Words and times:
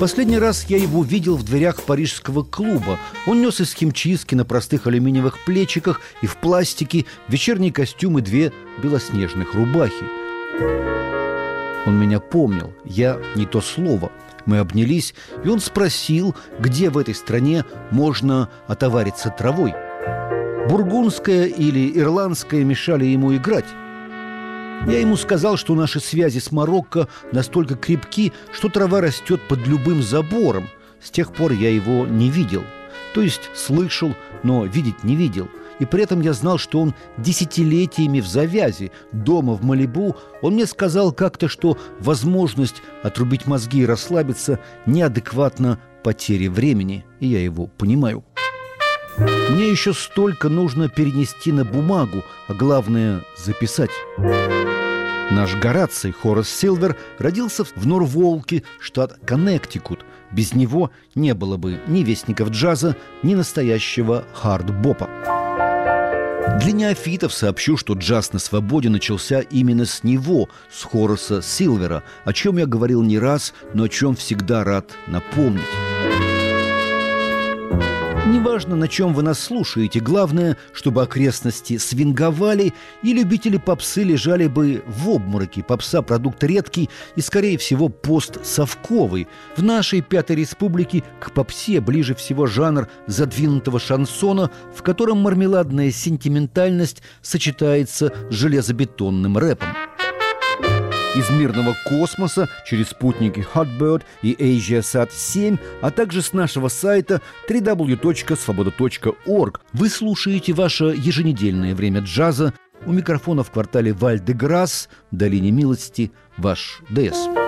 Последний 0.00 0.38
раз 0.38 0.66
я 0.68 0.76
его 0.76 1.04
видел 1.04 1.36
в 1.36 1.44
дверях 1.44 1.82
парижского 1.82 2.42
клуба. 2.42 2.98
Он 3.26 3.40
нес 3.40 3.60
из 3.60 3.72
химчистки 3.72 4.34
на 4.34 4.44
простых 4.44 4.86
алюминиевых 4.86 5.44
плечиках 5.44 6.00
и 6.20 6.26
в 6.26 6.36
пластике 6.36 7.06
вечерний 7.28 7.70
костюм 7.70 8.18
и 8.18 8.20
две 8.20 8.52
белоснежных 8.82 9.54
рубахи. 9.54 10.04
Он 11.86 11.98
меня 11.98 12.18
помнил. 12.18 12.72
Я 12.84 13.20
не 13.36 13.46
то 13.46 13.60
слово. 13.60 14.10
Мы 14.46 14.58
обнялись, 14.58 15.14
и 15.44 15.48
он 15.48 15.60
спросил, 15.60 16.34
где 16.58 16.90
в 16.90 16.98
этой 16.98 17.14
стране 17.14 17.64
можно 17.90 18.50
отовариться 18.66 19.30
травой. 19.30 19.74
Бургундская 20.68 21.46
или 21.46 21.96
ирландская 21.98 22.64
мешали 22.64 23.04
ему 23.04 23.34
играть. 23.36 23.66
Я 24.86 25.00
ему 25.00 25.16
сказал, 25.16 25.56
что 25.56 25.74
наши 25.74 25.98
связи 26.00 26.38
с 26.38 26.52
Марокко 26.52 27.08
настолько 27.32 27.74
крепки, 27.74 28.32
что 28.52 28.68
трава 28.68 29.00
растет 29.00 29.40
под 29.48 29.66
любым 29.66 30.02
забором. 30.02 30.68
С 31.02 31.10
тех 31.10 31.32
пор 31.32 31.52
я 31.52 31.70
его 31.70 32.06
не 32.06 32.30
видел. 32.30 32.62
То 33.14 33.22
есть 33.22 33.50
слышал, 33.54 34.14
но 34.42 34.64
видеть 34.64 35.02
не 35.04 35.16
видел. 35.16 35.48
И 35.78 35.86
при 35.86 36.02
этом 36.02 36.20
я 36.20 36.32
знал, 36.32 36.58
что 36.58 36.80
он 36.80 36.94
десятилетиями 37.16 38.20
в 38.20 38.26
завязи. 38.26 38.92
Дома 39.12 39.54
в 39.54 39.64
Малибу 39.64 40.16
он 40.42 40.54
мне 40.54 40.66
сказал 40.66 41.12
как-то, 41.12 41.48
что 41.48 41.78
возможность 41.98 42.82
отрубить 43.02 43.46
мозги 43.46 43.80
и 43.80 43.86
расслабиться 43.86 44.60
неадекватна 44.86 45.80
потере 46.02 46.50
времени. 46.50 47.04
И 47.20 47.26
я 47.26 47.42
его 47.42 47.66
понимаю. 47.66 48.24
Мне 49.16 49.70
еще 49.70 49.92
столько 49.92 50.48
нужно 50.48 50.88
перенести 50.88 51.52
на 51.52 51.64
бумагу, 51.64 52.22
а 52.48 52.54
главное– 52.54 53.22
записать. 53.36 53.90
Наш 55.30 55.56
Гораций 55.56 56.12
Хорас 56.12 56.48
Силвер 56.48 56.96
родился 57.18 57.64
в 57.64 57.86
Норволке, 57.86 58.62
штат 58.78 59.18
Коннектикут. 59.24 60.04
Без 60.30 60.52
него 60.52 60.90
не 61.14 61.34
было 61.34 61.56
бы 61.56 61.80
ни 61.86 62.02
вестников 62.02 62.50
джаза, 62.50 62.96
ни 63.22 63.34
настоящего 63.34 64.24
хард-бопа. 64.34 65.08
Для 66.60 66.72
неофитов 66.72 67.32
сообщу, 67.32 67.76
что 67.76 67.94
джаз 67.94 68.32
на 68.32 68.38
свободе 68.38 68.90
начался 68.90 69.40
именно 69.40 69.86
с 69.86 70.04
него, 70.04 70.48
с 70.70 70.84
Хораса 70.84 71.40
Силвера, 71.40 72.02
о 72.24 72.32
чем 72.32 72.58
я 72.58 72.66
говорил 72.66 73.02
не 73.02 73.18
раз, 73.18 73.54
но 73.72 73.84
о 73.84 73.88
чем 73.88 74.14
всегда 74.14 74.62
рад 74.62 74.90
напомнить. 75.06 75.62
Неважно, 78.26 78.74
на 78.74 78.88
чем 78.88 79.12
вы 79.12 79.22
нас 79.22 79.38
слушаете, 79.38 80.00
главное, 80.00 80.56
чтобы 80.72 81.02
окрестности 81.02 81.76
свинговали, 81.76 82.72
и 83.02 83.12
любители 83.12 83.58
попсы 83.58 84.02
лежали 84.02 84.46
бы 84.46 84.82
в 84.86 85.10
обмороке. 85.10 85.62
Попса– 85.62 86.00
продукт 86.02 86.42
редкий 86.42 86.88
и, 87.16 87.20
скорее 87.20 87.58
всего, 87.58 87.90
постсовковый. 87.90 89.28
В 89.58 89.62
нашей 89.62 90.00
Пятой 90.00 90.36
Республике 90.36 91.04
к 91.20 91.32
попсе 91.32 91.82
ближе 91.82 92.14
всего 92.14 92.46
жанр 92.46 92.88
задвинутого 93.06 93.78
шансона, 93.78 94.50
в 94.74 94.82
котором 94.82 95.18
мармеладная 95.18 95.90
сентиментальность 95.90 97.02
сочетается 97.20 98.10
с 98.30 98.34
железобетонным 98.34 99.36
рэпом 99.36 99.68
из 101.14 101.30
мирного 101.30 101.76
космоса 101.84 102.48
через 102.66 102.88
спутники 102.88 103.46
Hotbird 103.54 104.02
и 104.22 104.34
AsiaSat-7, 104.34 105.58
а 105.80 105.90
также 105.90 106.22
с 106.22 106.32
нашего 106.32 106.68
сайта 106.68 107.20
www.svoboda.org. 107.48 109.60
Вы 109.72 109.88
слушаете 109.88 110.52
ваше 110.52 110.94
еженедельное 110.96 111.74
время 111.74 112.00
джаза. 112.00 112.54
У 112.86 112.92
микрофона 112.92 113.42
в 113.42 113.50
квартале 113.50 113.92
Вальдеграсс, 113.92 114.88
долине 115.10 115.50
милости, 115.50 116.12
ваш 116.36 116.80
ДС. 116.90 117.43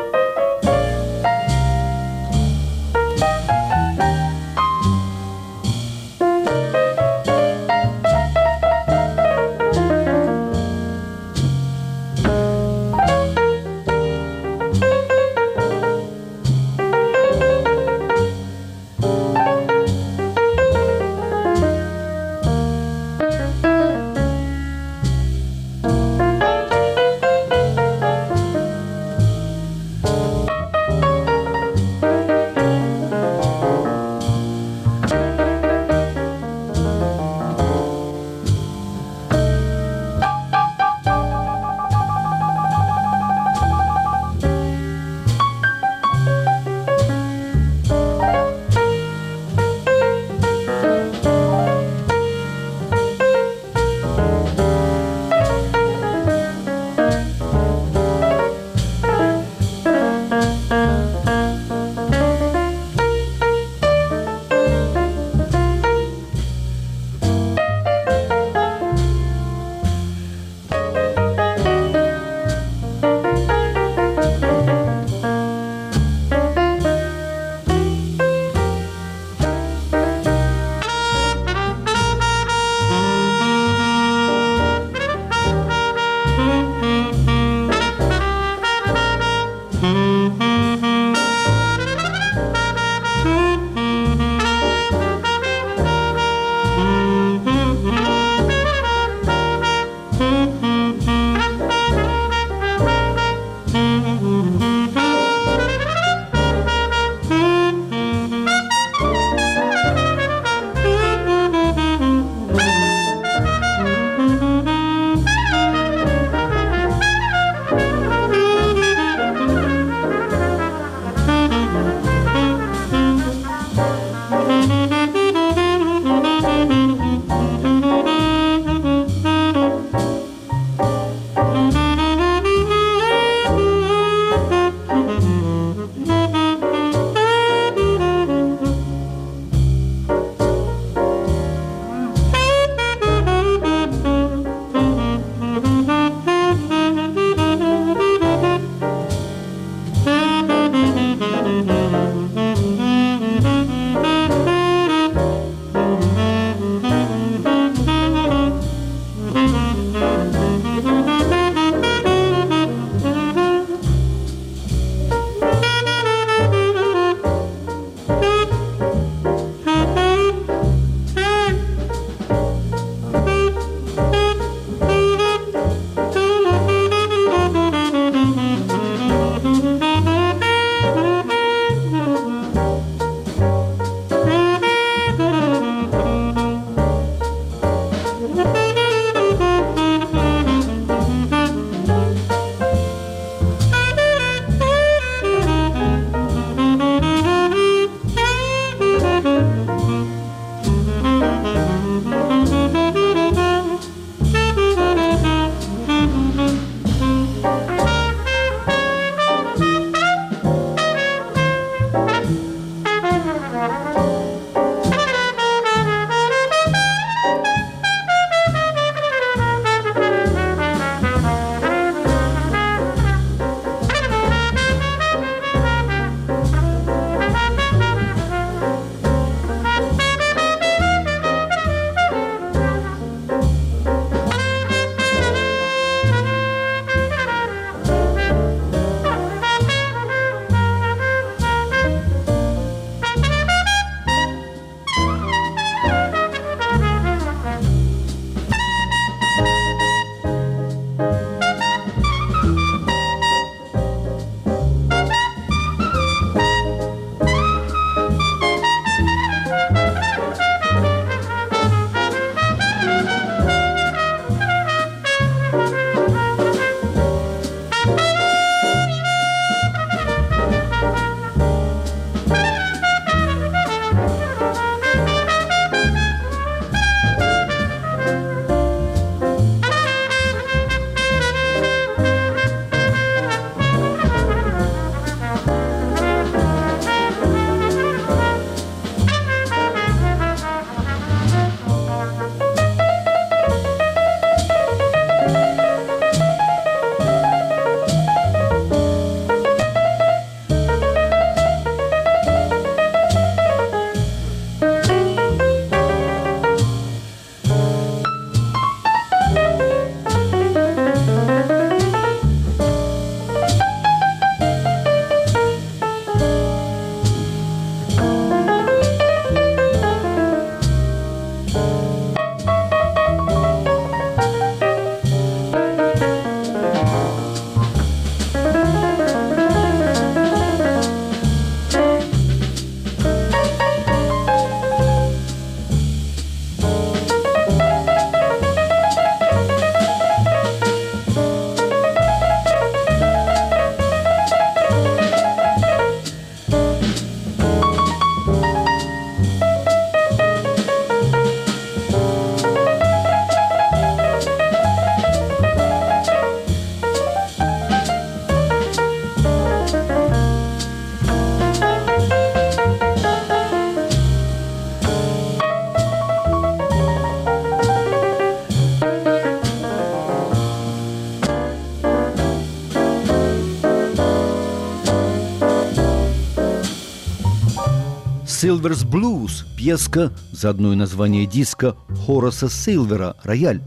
Silver's 378.67 378.85
Blues– 378.85 379.45
пьеска, 379.57 380.11
заодно 380.33 380.73
и 380.73 380.77
название 380.77 381.25
диска 381.25 381.77
Хораса 382.05 382.49
Силвера 382.49 383.15
«Рояль». 383.23 383.61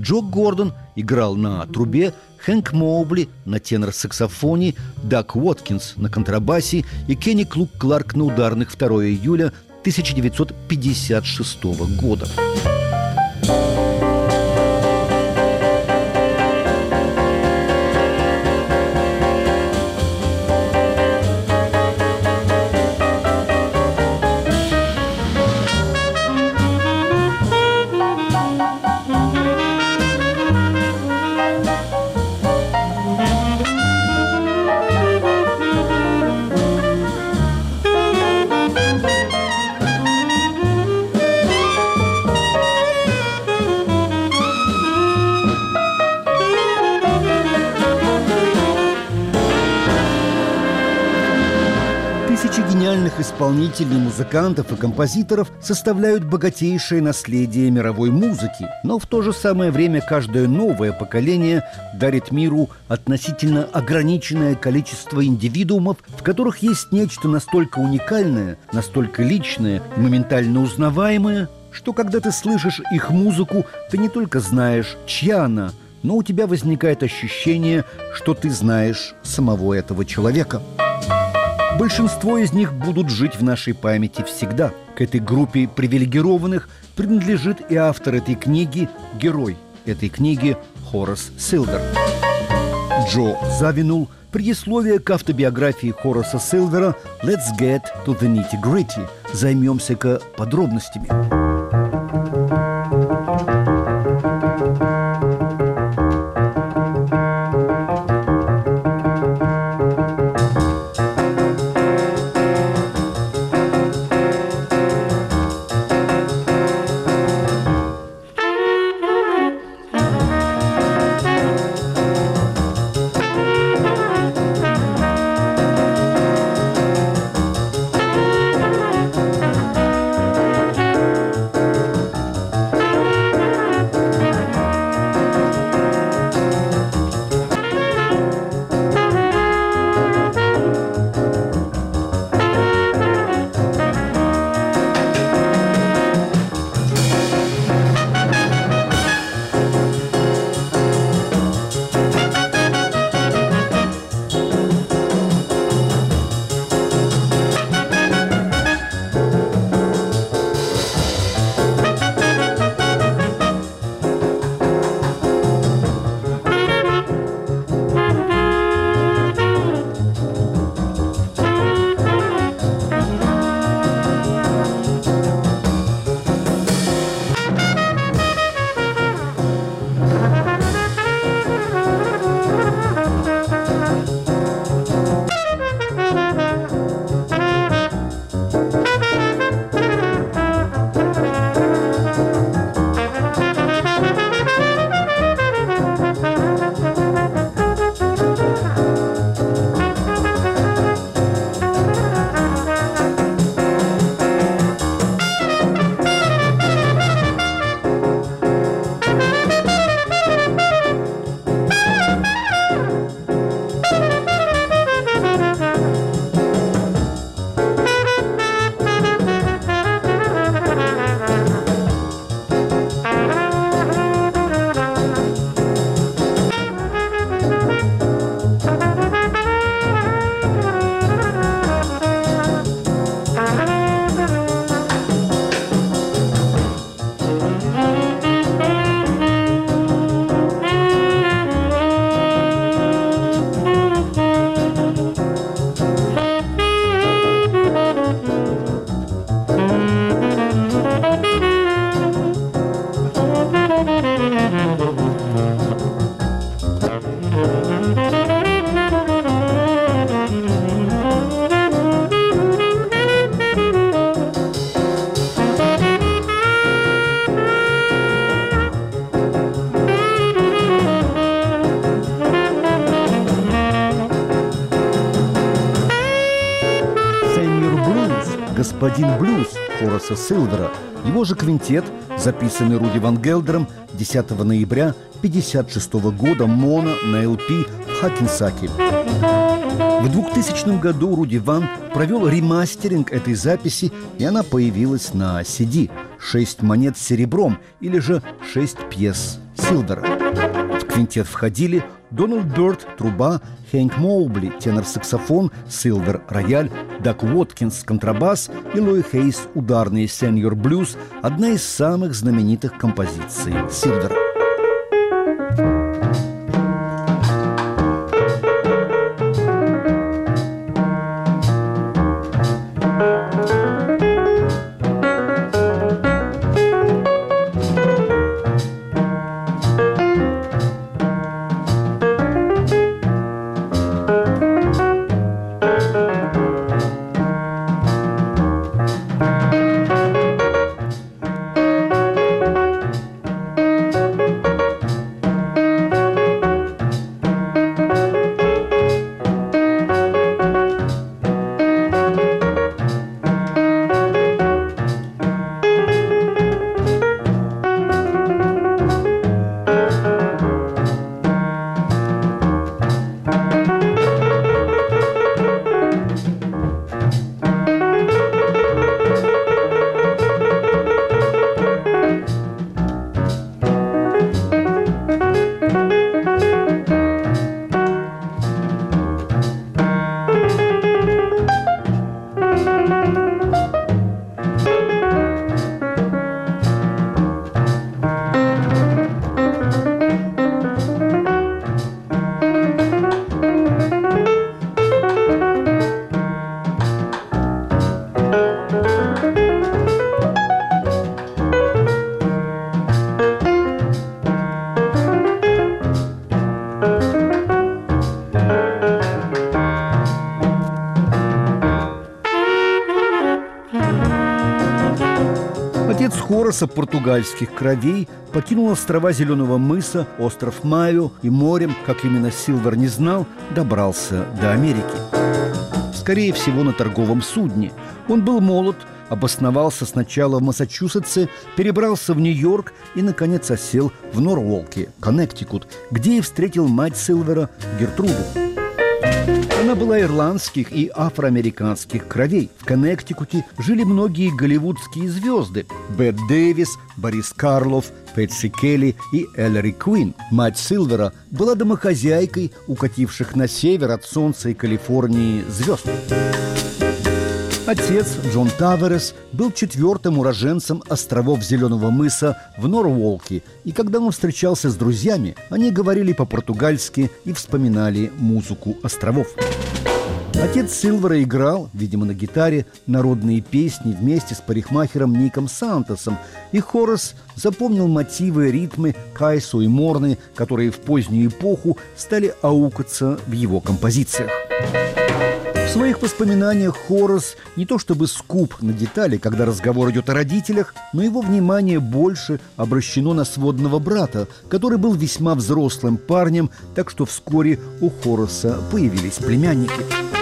Джо 0.00 0.22
Гордон 0.22 0.72
играл 0.94 1.36
на 1.36 1.66
трубе, 1.66 2.14
Хэнк 2.38 2.72
Моубли 2.72 3.28
на 3.44 3.58
тенор-саксофоне, 3.58 4.74
Дак 5.02 5.36
Уоткинс 5.36 5.96
на 5.96 6.08
контрабасе 6.08 6.86
и 7.06 7.14
Кенни 7.14 7.44
Клук 7.44 7.70
Кларк 7.78 8.14
на 8.14 8.24
ударных 8.24 8.74
2 8.78 8.88
июля 9.04 9.52
1956 9.82 11.64
года. 12.00 12.26
Исполнителей, 53.46 53.98
музыкантов 53.98 54.72
и 54.72 54.76
композиторов 54.76 55.52
составляют 55.60 56.24
богатейшее 56.24 57.00
наследие 57.00 57.70
мировой 57.70 58.10
музыки. 58.10 58.66
Но 58.82 58.98
в 58.98 59.06
то 59.06 59.22
же 59.22 59.32
самое 59.32 59.70
время 59.70 60.00
каждое 60.00 60.48
новое 60.48 60.90
поколение 60.90 61.62
дарит 61.94 62.32
миру 62.32 62.70
относительно 62.88 63.62
ограниченное 63.72 64.56
количество 64.56 65.24
индивидуумов, 65.24 65.98
в 66.08 66.24
которых 66.24 66.58
есть 66.58 66.90
нечто 66.90 67.28
настолько 67.28 67.78
уникальное, 67.78 68.58
настолько 68.72 69.22
личное, 69.22 69.80
моментально 69.96 70.60
узнаваемое, 70.62 71.48
что 71.70 71.92
когда 71.92 72.18
ты 72.18 72.32
слышишь 72.32 72.80
их 72.92 73.10
музыку, 73.10 73.64
ты 73.92 73.98
не 73.98 74.08
только 74.08 74.40
знаешь, 74.40 74.96
чья 75.06 75.44
она, 75.44 75.70
но 76.02 76.16
у 76.16 76.24
тебя 76.24 76.48
возникает 76.48 77.04
ощущение, 77.04 77.84
что 78.12 78.34
ты 78.34 78.50
знаешь 78.50 79.14
самого 79.22 79.72
этого 79.72 80.04
человека. 80.04 80.62
Большинство 81.78 82.38
из 82.38 82.52
них 82.52 82.72
будут 82.72 83.10
жить 83.10 83.36
в 83.36 83.42
нашей 83.42 83.74
памяти 83.74 84.22
всегда. 84.22 84.72
К 84.96 85.02
этой 85.02 85.20
группе 85.20 85.68
привилегированных 85.68 86.68
принадлежит 86.94 87.70
и 87.70 87.76
автор 87.76 88.14
этой 88.14 88.34
книги, 88.34 88.88
герой 89.20 89.56
этой 89.84 90.08
книги 90.08 90.56
Хорас 90.90 91.30
Силвер. 91.38 91.82
Джо 93.08 93.36
Завинул 93.58 94.08
предисловие 94.32 94.98
к 94.98 95.10
автобиографии 95.10 95.94
Хораса 96.02 96.38
Силвера 96.38 96.96
«Let's 97.22 97.56
get 97.58 97.82
to 98.06 98.18
the 98.18 98.26
nitty-gritty» 98.26 99.08
Займемся-ка 99.32 100.20
подробностями. 100.36 101.35
Хораса 280.06 280.16
Силвера, 280.16 280.70
его 281.04 281.24
же 281.24 281.34
квинтет, 281.34 281.84
записанный 282.18 282.78
Руди 282.78 282.98
Ван 282.98 283.20
Гелдером 283.20 283.66
10 283.94 284.30
ноября 284.44 284.94
1956 285.18 285.92
года 286.16 286.46
«Мона» 286.46 286.92
на 287.04 287.28
ЛП 287.28 287.42
в 287.48 288.00
Хакинсаке. 288.00 288.68
В 288.68 290.08
2000 290.08 290.80
году 290.80 291.16
Руди 291.16 291.38
Ван 291.38 291.68
провел 291.92 292.28
ремастеринг 292.28 293.12
этой 293.12 293.34
записи, 293.34 293.92
и 294.18 294.24
она 294.24 294.42
появилась 294.42 295.12
на 295.12 295.40
CD. 295.42 295.90
Шесть 296.18 296.62
монет 296.62 296.96
серебром 296.96 297.58
или 297.80 297.98
же 297.98 298.22
шесть 298.52 298.78
пьес 298.90 299.40
Силдера. 299.56 300.02
В 300.02 300.86
квинтет 300.86 301.26
входили 301.26 301.82
Дональд 302.10 302.46
Бёрд– 302.56 302.86
труба, 302.98 303.40
Хэнк 303.72 303.96
Моубли– 303.98 304.52
тенор-саксофон, 304.60 305.50
Силдер– 305.68 306.22
рояль, 306.28 306.70
Дак 307.00 307.22
Уоткинс– 307.22 307.84
контрабас 307.86 308.50
и 308.74 308.80
Луи 308.80 309.02
Хейс– 309.02 309.48
ударный 309.54 310.08
сеньор 310.08 310.54
блюз– 310.54 310.96
одна 311.22 311.50
из 311.50 311.62
самых 311.62 312.14
знаменитых 312.14 312.78
композиций 312.78 313.54
Силдера. 313.70 314.25
Хораса 416.56 416.74
португальских 416.74 417.52
кровей 417.52 418.08
покинул 418.32 418.70
острова 418.70 419.12
Зеленого 419.12 419.58
мыса, 419.58 420.06
остров 420.18 420.64
Майо 420.64 421.10
и 421.20 421.28
морем, 421.28 421.74
как 421.84 422.02
именно 422.06 422.30
Силвер 422.30 422.76
не 422.76 422.86
знал, 422.86 423.26
добрался 423.54 424.24
до 424.40 424.52
Америки. 424.52 424.96
Скорее 425.94 426.32
всего, 426.32 426.62
на 426.62 426.72
торговом 426.72 427.20
судне. 427.20 427.72
Он 428.08 428.24
был 428.24 428.40
молод, 428.40 428.76
обосновался 429.10 429.84
сначала 429.84 430.38
в 430.38 430.42
Массачусетсе, 430.42 431.28
перебрался 431.56 432.14
в 432.14 432.20
Нью-Йорк 432.20 432.72
и, 432.94 433.02
наконец, 433.02 433.50
осел 433.50 433.92
в 434.14 434.22
Норволке, 434.22 434.88
Коннектикут, 434.98 435.68
где 435.90 436.16
и 436.16 436.20
встретил 436.22 436.68
мать 436.68 436.96
Силвера 436.96 437.50
Гертруду. 437.78 438.45
Она 439.60 439.74
была 439.74 440.00
ирландских 440.00 440.72
и 440.72 440.90
афроамериканских 440.94 442.06
кровей. 442.06 442.50
В 442.58 442.64
Коннектикуте 442.64 443.44
жили 443.58 443.82
многие 443.82 444.30
голливудские 444.30 445.08
звезды. 445.08 445.66
Бет 445.98 446.16
Дэвис, 446.28 446.78
Борис 446.96 447.32
Карлов, 447.32 447.86
Пэтси 448.14 448.48
Келли 448.48 448.94
и 449.12 449.26
Эллари 449.36 449.72
Куин. 449.72 450.14
Мать 450.30 450.58
Силвера 450.58 451.12
была 451.30 451.56
домохозяйкой, 451.56 452.52
укативших 452.68 453.34
на 453.34 453.48
север 453.48 453.90
от 453.90 454.04
солнца 454.04 454.50
и 454.50 454.54
Калифорнии 454.54 455.42
звезд. 455.48 455.86
Отец, 457.66 458.16
Джон 458.32 458.48
Таверес, 458.56 459.12
был 459.32 459.50
четвертым 459.50 460.20
уроженцем 460.20 460.84
островов 460.88 461.42
Зеленого 461.42 461.90
мыса 461.90 462.40
в 462.56 462.68
Норволке, 462.68 463.42
и 463.64 463.72
когда 463.72 463.98
он 463.98 464.12
встречался 464.12 464.70
с 464.70 464.76
друзьями, 464.76 465.34
они 465.50 465.72
говорили 465.72 466.12
по-португальски 466.12 467.10
и 467.24 467.32
вспоминали 467.32 468.12
музыку 468.18 468.76
островов. 468.84 469.34
Отец 470.34 470.74
Силвера 470.74 471.20
играл, 471.20 471.68
видимо, 471.72 472.04
на 472.06 472.14
гитаре, 472.14 472.66
народные 472.86 473.40
песни 473.40 473.96
вместе 473.98 474.36
с 474.36 474.38
парикмахером 474.40 475.12
Ником 475.20 475.48
Сантосом, 475.48 476.18
и 476.52 476.60
Хорос 476.60 477.14
запомнил 477.34 477.88
мотивы, 477.88 478.52
ритмы 478.52 478.94
Кайсу 479.12 479.60
и 479.60 479.66
Морны, 479.66 480.18
которые 480.36 480.70
в 480.70 480.76
позднюю 480.76 481.30
эпоху 481.30 481.78
стали 481.96 482.32
аукаться 482.42 483.18
в 483.26 483.32
его 483.32 483.58
композициях. 483.58 484.30
Своих 485.76 486.00
воспоминаниях 486.00 486.74
Хорос 486.74 487.36
не 487.54 487.66
то 487.66 487.78
чтобы 487.78 488.06
скуп 488.06 488.62
на 488.62 488.72
детали, 488.72 489.18
когда 489.18 489.44
разговор 489.44 489.90
идет 489.90 490.08
о 490.08 490.14
родителях, 490.14 490.74
но 490.94 491.02
его 491.02 491.20
внимание 491.20 491.80
больше 491.80 492.40
обращено 492.56 493.12
на 493.12 493.26
сводного 493.26 493.78
брата, 493.78 494.26
который 494.48 494.78
был 494.78 494.94
весьма 494.94 495.34
взрослым 495.34 495.98
парнем, 495.98 496.48
так 496.74 496.88
что 496.88 497.04
вскоре 497.04 497.60
у 497.82 497.90
Хороса 497.90 498.58
появились 498.72 499.16
племянники. 499.16 500.15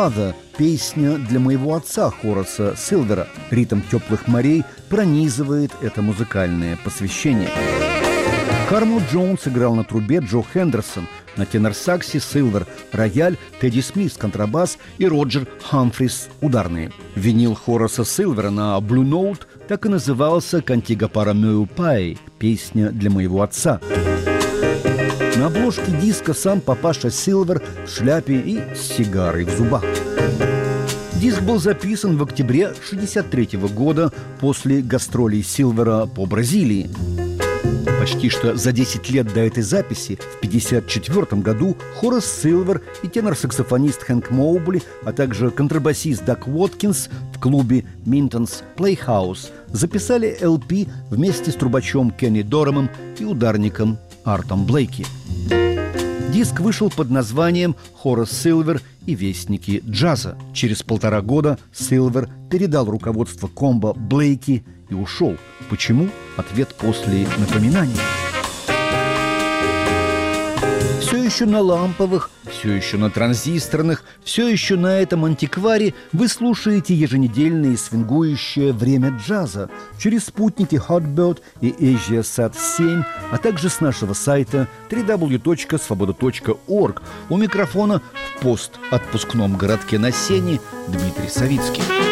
Father»– 0.00 0.34
песня 0.56 1.18
для 1.18 1.38
моего 1.38 1.74
отца 1.74 2.10
Хораса 2.10 2.74
Силвера. 2.74 3.28
Ритм 3.50 3.80
теплых 3.90 4.28
морей 4.28 4.64
пронизывает 4.88 5.72
это 5.82 6.00
музыкальное 6.00 6.78
посвящение. 6.82 7.50
Кармел 8.70 9.02
Джонс 9.12 9.46
играл 9.46 9.74
на 9.74 9.84
трубе 9.84 10.20
Джо 10.20 10.42
Хендерсон, 10.42 11.06
на 11.36 11.44
тенор-саксе 11.44 12.18
Силвер, 12.18 12.66
рояль, 12.92 13.36
Тедди 13.60 13.80
Смит, 13.80 14.14
контрабас 14.16 14.78
и 14.96 15.06
Роджер 15.06 15.46
Хамфрис– 15.64 16.28
ударные. 16.40 16.92
Винил 17.14 17.54
Хораса 17.54 18.04
Силвера 18.06 18.48
на 18.48 18.78
Blue 18.78 19.04
Note 19.04 19.42
так 19.68 19.84
и 19.84 19.90
назывался 19.90 20.62
«Cantiga 20.62 21.08
para 21.08 21.34
Meu 21.34 21.66
Pai»– 21.66 22.16
песня 22.38 22.90
для 22.90 23.10
моего 23.10 23.42
отца. 23.42 23.80
На 25.40 25.46
обложке 25.46 25.90
диска 26.02 26.34
сам 26.34 26.60
папаша 26.60 27.10
Силвер 27.10 27.62
в 27.86 27.88
шляпе 27.88 28.34
и 28.34 28.60
с 28.74 28.94
сигарой 28.94 29.44
в 29.44 29.50
зубах. 29.56 29.82
Диск 31.14 31.40
был 31.40 31.58
записан 31.58 32.18
в 32.18 32.22
октябре 32.22 32.66
1963 32.66 33.58
года 33.74 34.12
после 34.38 34.82
гастролей 34.82 35.42
Силвера 35.42 36.04
по 36.04 36.26
Бразилии. 36.26 36.90
Почти 37.98 38.28
что 38.28 38.54
за 38.54 38.72
10 38.72 39.08
лет 39.08 39.32
до 39.32 39.40
этой 39.40 39.62
записи, 39.62 40.16
в 40.16 40.36
1954 40.44 41.40
году, 41.40 41.74
Хорас 41.98 42.26
Силвер 42.26 42.82
и 43.02 43.08
тенор-саксофонист 43.08 44.02
Хэнк 44.02 44.30
Моубли, 44.30 44.82
а 45.06 45.12
также 45.14 45.50
контрабасист 45.50 46.22
Дак 46.22 46.48
Уоткинс 46.48 47.08
в 47.34 47.40
клубе 47.40 47.86
Minton's 48.04 48.62
Playhouse 48.76 49.48
записали 49.68 50.36
LP 50.38 50.86
вместе 51.08 51.50
с 51.50 51.54
трубачом 51.54 52.10
Кенни 52.10 52.42
Доромом 52.42 52.90
и 53.18 53.24
ударником 53.24 53.98
Артом 54.24 54.64
Блейки– 54.64 55.06
Диск 56.32 56.60
вышел 56.60 56.90
под 56.90 57.10
названием 57.10 57.74
«Хорас 57.92 58.30
Силвер 58.30 58.80
и 59.04 59.16
Вестники 59.16 59.82
джаза». 59.84 60.38
Через 60.54 60.84
полтора 60.84 61.22
года 61.22 61.58
Силвер 61.72 62.28
передал 62.48 62.86
руководство 62.86 63.48
комбо 63.48 63.94
Блейки 63.94 64.64
и 64.88 64.94
ушел. 64.94 65.36
Почему? 65.68 66.08
Ответ 66.36 66.68
после 66.76 67.26
напоминания 67.36 68.19
все 71.10 71.24
еще 71.24 71.44
на 71.44 71.60
ламповых, 71.60 72.30
все 72.48 72.72
еще 72.72 72.96
на 72.96 73.10
транзисторных, 73.10 74.04
все 74.22 74.46
еще 74.46 74.76
на 74.76 75.00
этом 75.00 75.24
антикваре 75.24 75.92
вы 76.12 76.28
слушаете 76.28 76.94
еженедельное 76.94 77.76
свингующее 77.76 78.72
время 78.72 79.18
джаза 79.18 79.70
через 79.98 80.26
спутники 80.26 80.76
Hotbird 80.76 81.40
и 81.60 81.70
Asia 81.70 82.20
Sat 82.20 82.54
7, 82.56 83.02
а 83.32 83.38
также 83.38 83.70
с 83.70 83.80
нашего 83.80 84.12
сайта 84.12 84.68
www.svoboda.org. 84.88 87.02
У 87.28 87.36
микрофона 87.36 88.00
в 88.14 88.42
пост-отпускном 88.42 89.56
городке 89.56 89.98
на 89.98 90.12
Сене 90.12 90.60
Дмитрий 90.86 91.28
Савицкий. 91.28 92.09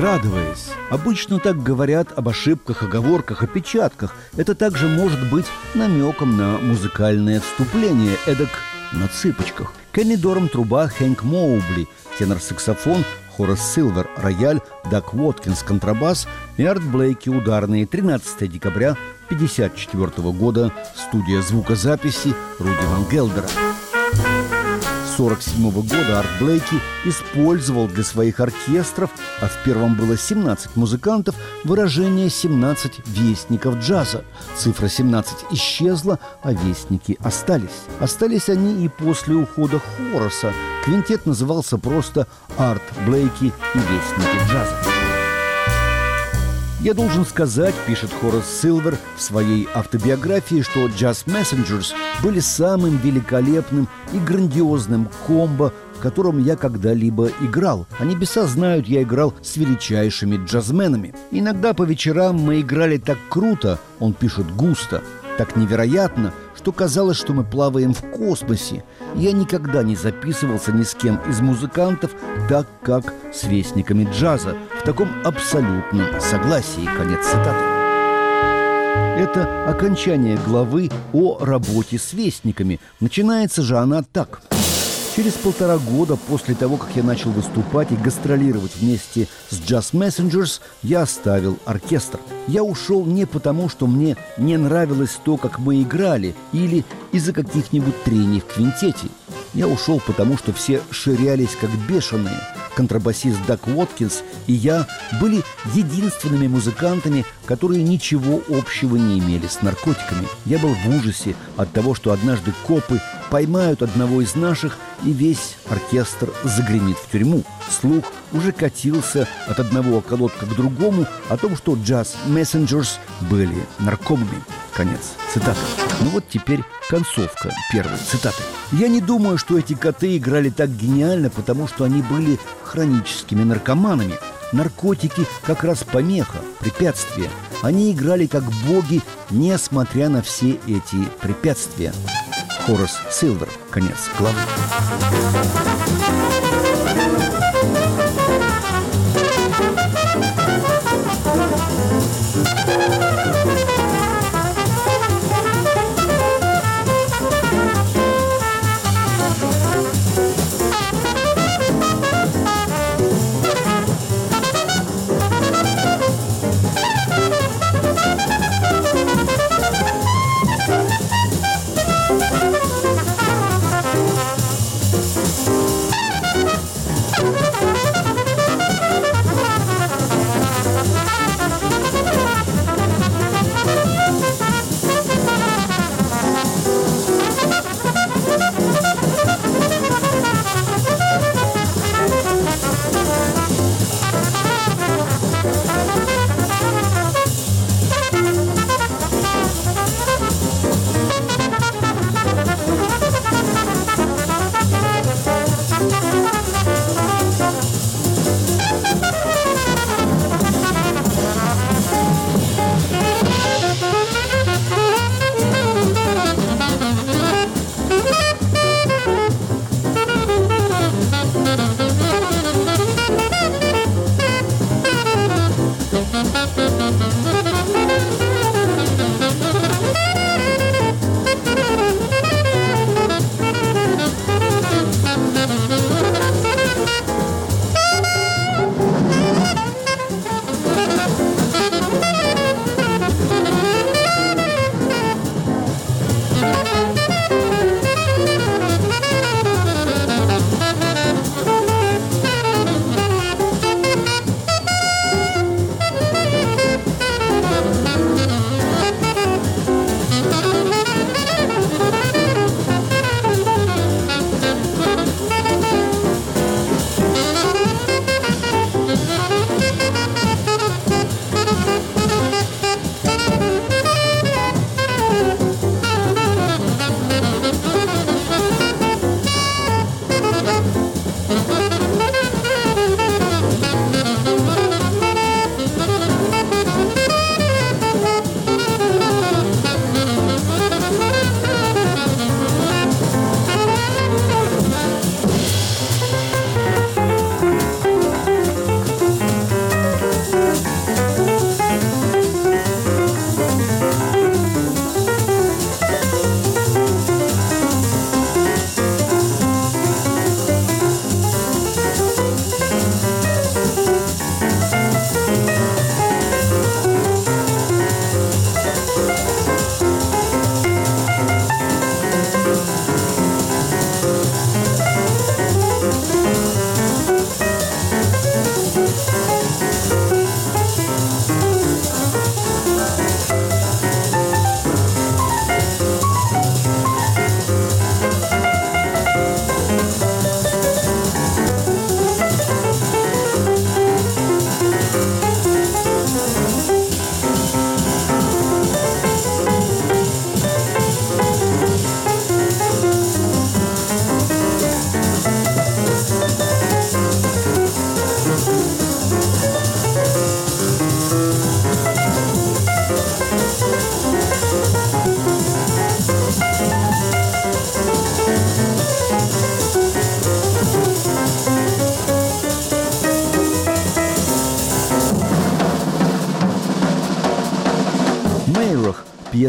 Вкрадываясь. 0.00 0.70
Обычно 0.88 1.38
так 1.40 1.62
говорят 1.62 2.08
об 2.16 2.30
ошибках, 2.30 2.82
оговорках, 2.82 3.42
опечатках. 3.42 4.14
Это 4.34 4.54
также 4.54 4.88
может 4.88 5.28
быть 5.30 5.44
намеком 5.74 6.38
на 6.38 6.56
музыкальное 6.56 7.40
вступление, 7.40 8.16
эдак 8.26 8.48
на 8.92 9.08
цыпочках. 9.08 9.74
Кенни 9.92 10.16
Дором 10.16 10.48
труба, 10.48 10.88
Хэнк 10.88 11.22
Моубли, 11.22 11.86
тенор-саксофон, 12.18 13.04
Хорас 13.36 13.74
Силвер, 13.74 14.08
рояль, 14.16 14.60
Дак 14.90 15.12
Уоткинс, 15.12 15.62
контрабас 15.62 16.26
и 16.56 16.64
Арт 16.64 16.82
Блейки 16.82 17.28
ударные. 17.28 17.86
13 17.86 18.50
декабря 18.50 18.96
1954 19.26 20.32
года. 20.32 20.72
Студия 20.96 21.42
звукозаписи 21.42 22.34
Руди 22.58 22.86
Ван 22.86 23.04
Гелдера. 23.10 23.48
1947 25.20 25.70
года 25.70 26.20
Арт 26.20 26.30
Блейки 26.40 26.80
использовал 27.04 27.88
для 27.88 28.02
своих 28.04 28.40
оркестров, 28.40 29.10
а 29.42 29.48
в 29.48 29.64
первом 29.64 29.94
было 29.94 30.16
17 30.16 30.76
музыкантов, 30.76 31.34
выражение 31.64 32.28
«17 32.28 33.02
вестников 33.06 33.78
джаза». 33.78 34.24
Цифра 34.56 34.88
17 34.88 35.52
исчезла, 35.52 36.18
а 36.42 36.52
вестники 36.52 37.18
остались. 37.22 37.68
Остались 38.00 38.48
они 38.48 38.84
и 38.84 38.88
после 38.88 39.34
ухода 39.34 39.80
Хороса. 39.80 40.54
Квинтет 40.84 41.26
назывался 41.26 41.76
просто 41.76 42.26
«Арт 42.56 42.82
Блейки 43.06 43.52
и 43.74 43.78
вестники 43.78 44.50
джаза». 44.50 44.89
Я 46.82 46.94
должен 46.94 47.26
сказать, 47.26 47.74
пишет 47.86 48.10
Хорас 48.10 48.46
Силвер 48.62 48.96
в 49.14 49.20
своей 49.20 49.68
автобиографии, 49.74 50.62
что 50.62 50.86
Jazz 50.86 51.26
Messengers 51.26 51.92
были 52.22 52.40
самым 52.40 52.96
великолепным 52.96 53.86
и 54.14 54.18
грандиозным 54.18 55.10
комбо, 55.26 55.74
в 55.98 56.00
котором 56.00 56.42
я 56.42 56.56
когда-либо 56.56 57.32
играл. 57.42 57.86
А 57.98 58.06
небеса 58.06 58.46
знают, 58.46 58.86
я 58.88 59.02
играл 59.02 59.34
с 59.42 59.58
величайшими 59.58 60.42
джазменами. 60.42 61.14
Иногда 61.30 61.74
по 61.74 61.82
вечерам 61.82 62.36
мы 62.36 62.62
играли 62.62 62.96
так 62.96 63.18
круто, 63.28 63.78
он 63.98 64.14
пишет 64.14 64.50
густо, 64.50 65.02
так 65.36 65.56
невероятно, 65.56 66.32
что 66.56 66.72
казалось, 66.72 67.18
что 67.18 67.34
мы 67.34 67.44
плаваем 67.44 67.92
в 67.92 68.00
космосе. 68.10 68.84
Я 69.14 69.32
никогда 69.32 69.82
не 69.82 69.96
записывался 69.96 70.72
ни 70.72 70.82
с 70.82 70.94
кем 70.94 71.20
из 71.28 71.40
музыкантов 71.40 72.12
так, 72.48 72.66
как 72.82 73.12
с 73.32 73.44
вестниками 73.44 74.08
джаза, 74.12 74.56
в 74.80 74.82
таком 74.84 75.08
абсолютном 75.24 76.20
согласии. 76.20 76.88
Конец 76.96 77.26
цитаты. 77.26 77.64
Это 79.18 79.68
окончание 79.68 80.38
главы 80.46 80.90
о 81.12 81.38
работе 81.44 81.98
с 81.98 82.12
вестниками. 82.12 82.80
Начинается 83.00 83.62
же 83.62 83.76
она 83.76 84.02
так– 84.02 84.40
Через 85.16 85.32
полтора 85.32 85.76
года 85.78 86.16
после 86.16 86.54
того, 86.54 86.76
как 86.76 86.94
я 86.94 87.02
начал 87.02 87.30
выступать 87.30 87.90
и 87.90 87.96
гастролировать 87.96 88.76
вместе 88.76 89.26
с 89.50 89.58
Jazz 89.60 89.92
Messengers, 89.92 90.60
я 90.82 91.02
оставил 91.02 91.58
оркестр. 91.66 92.20
Я 92.46 92.62
ушел 92.62 93.04
не 93.04 93.26
потому, 93.26 93.68
что 93.68 93.86
мне 93.86 94.16
не 94.36 94.56
нравилось 94.56 95.18
то, 95.24 95.36
как 95.36 95.58
мы 95.58 95.82
играли, 95.82 96.34
или 96.52 96.84
из-за 97.12 97.32
каких-нибудь 97.32 98.02
трений 98.02 98.40
в 98.40 98.46
квинтете. 98.46 99.08
Я 99.54 99.66
ушел 99.66 100.00
потому, 100.06 100.36
что 100.38 100.52
все 100.52 100.80
ширялись 100.90 101.56
как 101.60 101.70
бешеные. 101.88 102.40
Контрабасист 102.74 103.36
Дак 103.46 103.66
Уоткинс 103.66 104.22
и 104.46 104.52
я 104.52 104.86
были 105.20 105.42
единственными 105.74 106.46
музыкантами, 106.46 107.24
которые 107.44 107.82
ничего 107.82 108.40
общего 108.48 108.96
не 108.96 109.18
имели 109.18 109.46
с 109.48 109.60
наркотиками. 109.62 110.26
Я 110.46 110.58
был 110.58 110.74
в 110.74 110.88
ужасе 110.88 111.34
от 111.56 111.72
того, 111.72 111.94
что 111.94 112.12
однажды 112.12 112.52
копы 112.66 113.00
поймают 113.28 113.82
одного 113.82 114.22
из 114.22 114.34
наших, 114.34 114.78
и 115.04 115.12
весь 115.12 115.56
оркестр 115.68 116.30
загремит 116.44 116.96
в 116.96 117.10
тюрьму. 117.10 117.42
Слух 117.80 118.04
уже 118.32 118.52
катился 118.52 119.28
от 119.46 119.60
одного 119.60 119.98
околотка 119.98 120.46
к 120.46 120.54
другому 120.54 121.06
о 121.28 121.36
том, 121.36 121.56
что 121.56 121.74
джаз 121.74 122.16
Messengers 122.26 122.98
были 123.22 123.56
наркомами. 123.78 124.42
Конец 124.74 125.12
цитаты. 125.32 125.58
Ну 126.00 126.10
вот 126.10 126.24
теперь 126.28 126.60
концовка 126.88 127.52
первой 127.72 127.98
цитаты. 127.98 128.42
Я 128.72 128.88
не 128.88 129.00
думаю, 129.00 129.36
что 129.36 129.58
эти 129.58 129.74
коты 129.74 130.16
играли 130.16 130.50
так 130.50 130.70
гениально, 130.70 131.30
потому 131.30 131.68
что 131.68 131.84
они 131.84 132.02
были 132.02 132.38
хроническими 132.62 133.42
наркоманами. 133.42 134.14
Наркотики 134.52 135.26
как 135.42 135.64
раз 135.64 135.84
помеха, 135.84 136.38
препятствие. 136.60 137.30
Они 137.62 137.92
играли 137.92 138.26
как 138.26 138.44
боги, 138.66 139.02
несмотря 139.30 140.08
на 140.08 140.22
все 140.22 140.58
эти 140.66 141.04
препятствия. 141.20 141.92
Хорас 142.70 143.00
Силвер. 143.10 143.48
Конец 143.72 144.08
главы. 144.16 144.38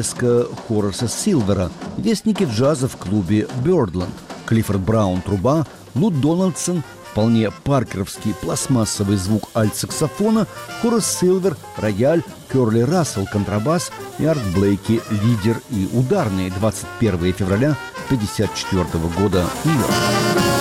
Нейрах, 0.01 0.15
пьеска 0.15 0.47
Хораса 0.67 1.07
Силвера, 1.07 1.69
вестники 1.97 2.43
джаза 2.43 2.87
в 2.87 2.97
клубе 2.97 3.47
Бёрдленд, 3.63 4.13
Клиффорд 4.45 4.79
Браун– 4.79 5.21
труба, 5.25 5.65
Луд 5.95 6.19
Дональдсон– 6.19 6.83
вполне 7.12 7.52
паркеровский 7.52 8.33
пластмассовый 8.33 9.17
звук 9.17 9.49
альт-саксофона, 9.54 10.47
Хорас 10.81 11.19
Силвер– 11.19 11.56
рояль, 11.77 12.23
Керли 12.52 12.81
Рассел– 12.81 13.27
контрабас 13.31 13.91
и 14.17 14.25
Арт 14.25 14.43
Блейки– 14.56 15.02
лидер 15.23 15.62
и 15.69 15.89
ударный. 15.93 16.49
21 16.49 17.33
февраля 17.33 17.75
1954 18.10 18.85
года. 19.17 19.45
Нью-Йорк. 19.65 20.60